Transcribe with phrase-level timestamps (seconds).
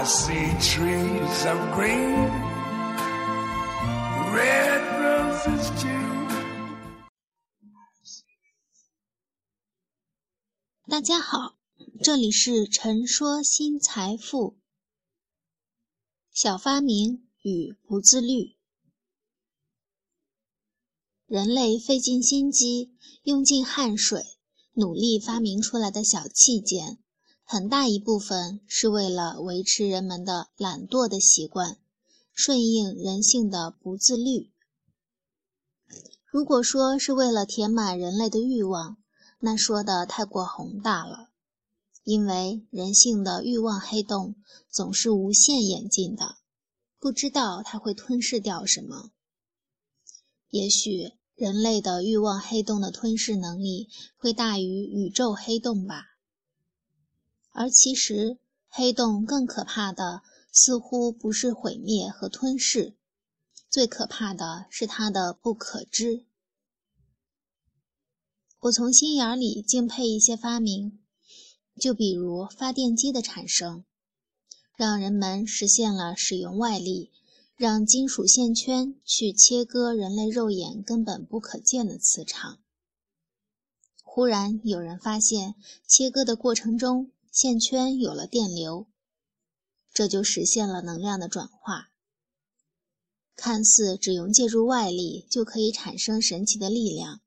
[0.00, 2.30] I see trees of green,
[4.32, 6.26] red roses too.
[10.88, 11.58] 大家好，
[12.02, 14.56] 这里是陈说新财富。
[16.32, 18.56] 小发明与不自律，
[21.26, 22.94] 人类费尽心机，
[23.24, 24.24] 用尽汗水，
[24.72, 26.98] 努力发明出来的小器件，
[27.52, 31.78] 很大一部分是为了维持人们的懒惰的习惯，
[32.32, 34.52] 顺应人性的不自律。
[36.26, 38.98] 如果说是为了填满人类的欲望，
[39.40, 41.30] 那说的太过宏大了，
[42.04, 44.36] 因为人性的欲望黑洞
[44.70, 46.36] 总是无限演进的，
[47.00, 49.10] 不知道它会吞噬掉什么。
[50.50, 56.09] 也许人类的欲望黑洞的吞噬能力会大于宇宙黑洞吧。
[57.52, 62.94] 而其实，黑洞更可怕的似乎不是毁灭和吞噬，
[63.68, 66.24] 最可怕的是它的不可知。
[68.60, 71.00] 我从心眼里敬佩一些发明，
[71.80, 73.84] 就比如发电机的产生，
[74.76, 77.10] 让人们实现了使用外力，
[77.56, 82.60] 让金属线圈去切割人类肉眼根本不可见的磁场。
[84.02, 85.54] 忽然有人发现，
[85.86, 88.86] 切割的过程中线圈有了电流，
[89.92, 91.90] 这就实现了能量的转化。
[93.36, 97.20] 看似只用借助外力就可以产生神奇的力量。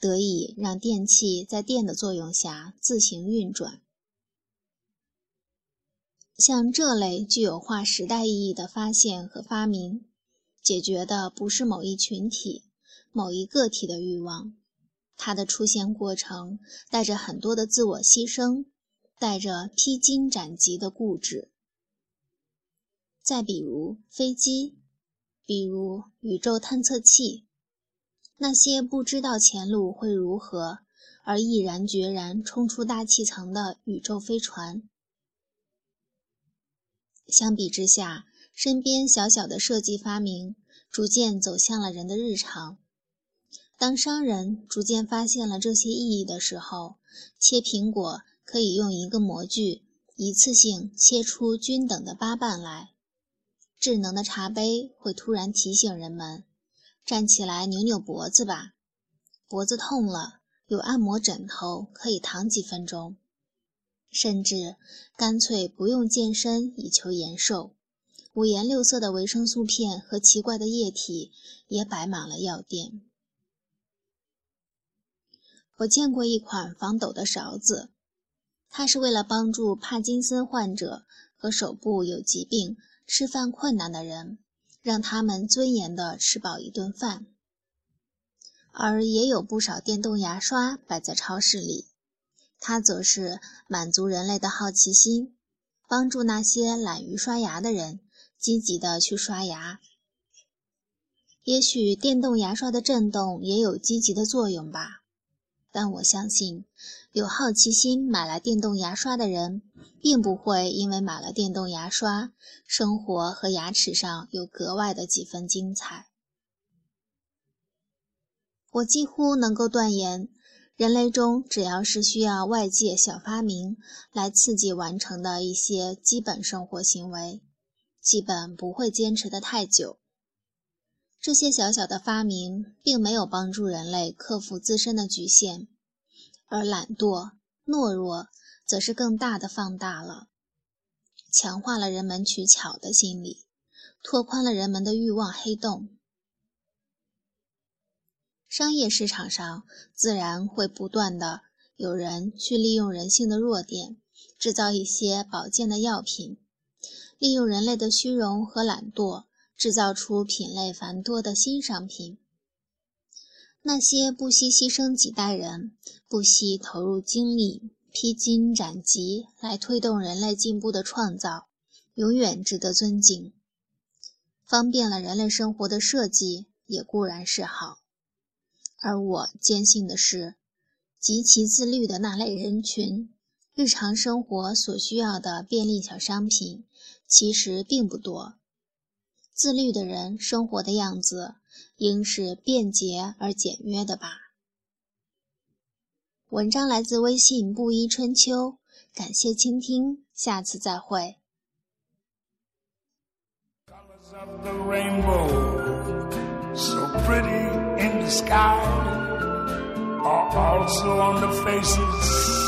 [0.00, 3.82] 得以让电器在电的作用下自行运转。
[6.36, 10.04] 像这类具有划时代意义的发现和发明，
[10.62, 12.62] 解决的不是某一群体、
[13.10, 14.56] 某一个体的欲望，
[15.16, 18.66] 它的出现过程带着很多的自我牺牲，
[19.18, 21.50] 带着披荆斩棘的固执。
[23.22, 24.78] 再比如飞机，
[25.44, 27.44] 比如宇宙探测器。
[28.40, 30.78] 那些不知道前路会如何
[31.24, 34.88] 而毅然决然冲出大气层的宇宙飞船，
[37.26, 40.54] 相比之下，身边小小的设计发明
[40.88, 42.78] 逐渐走向了人的日常。
[43.76, 46.96] 当商人逐渐发现了这些意义的时候，
[47.40, 49.82] 切苹果可以用一个模具
[50.16, 52.94] 一次性切出均等的八瓣来，
[53.78, 56.44] 智能的茶杯会突然提醒人们。
[57.04, 58.72] 站起来扭扭脖子吧，
[59.48, 63.18] 脖子痛了，有按摩枕头可以躺几分钟。
[64.10, 64.76] 甚至
[65.14, 67.74] 干脆不用健身以求延寿，
[68.32, 71.32] 五颜六色的维生素片和奇怪的液体
[71.66, 73.02] 也摆满了药店。
[75.76, 77.90] 我见过一款防抖的勺子，
[78.70, 81.04] 它是为了帮助帕金森患者
[81.36, 84.38] 和手部有疾病、吃饭困难的人。
[84.80, 87.26] 让他们尊严地吃饱一顿饭，
[88.70, 91.88] 而也有不少电动牙刷摆在超市里，
[92.58, 95.36] 它则是满足人类的好奇心，
[95.88, 98.00] 帮助那些懒于刷牙的人
[98.38, 99.80] 积极地去刷牙。
[101.42, 105.02] 也许电动牙刷的震动也有积极的作用吧。
[105.70, 106.64] 但我相信，
[107.12, 109.62] 有好奇心买来电动牙刷的人，
[110.00, 112.32] 并不会因为买了电动牙刷，
[112.66, 116.06] 生活和牙齿上有格外的几分精彩。
[118.70, 120.28] 我几乎能够断言，
[120.76, 123.76] 人类中只要是需要外界小发明
[124.12, 127.42] 来刺激完成的一些基本生活行为，
[128.00, 129.98] 基本不会坚持得太久。
[131.20, 135.66] 这些小小的发明并没有帮助人类克服自身的局限，
[136.46, 137.32] 而懒惰、
[137.66, 138.28] 懦弱
[138.64, 140.28] 则是更大的放大了，
[141.32, 143.44] 强化了人们取巧的心理，
[144.02, 145.88] 拓宽了人们的欲望黑洞。
[148.48, 149.64] 商业市场上
[149.94, 151.42] 自然会不断的
[151.76, 154.00] 有人去利用人性的弱点，
[154.38, 156.38] 制造一些保健的药品，
[157.18, 159.27] 利用人类的虚荣和懒惰。
[159.58, 162.16] 制造出品类繁多的新商品。
[163.60, 165.76] 那些不惜牺牲几代人、
[166.08, 171.48] 不惜投入精力、披荆斩棘来推动人类进步的创造，
[171.94, 173.32] 永远值得尊敬。
[174.46, 177.80] 方便了人类生活的设计也固然是好，
[178.80, 180.36] 而我坚信的是，
[181.00, 183.12] 极其自律的那类人群，
[183.54, 186.64] 日常生活所需要的便利小商品，
[187.08, 188.34] 其实并不多。
[189.38, 191.36] 自律的人生活的样子，
[191.76, 194.32] 应是便捷而简约的吧。
[196.30, 198.58] 文章来自微信布衣春秋，
[198.92, 201.18] 感谢倾听，下次再会。
[204.10, 205.28] Of the rainbow,
[206.56, 207.46] so pretty
[207.78, 208.58] in the sky,
[210.02, 212.47] are also on the faces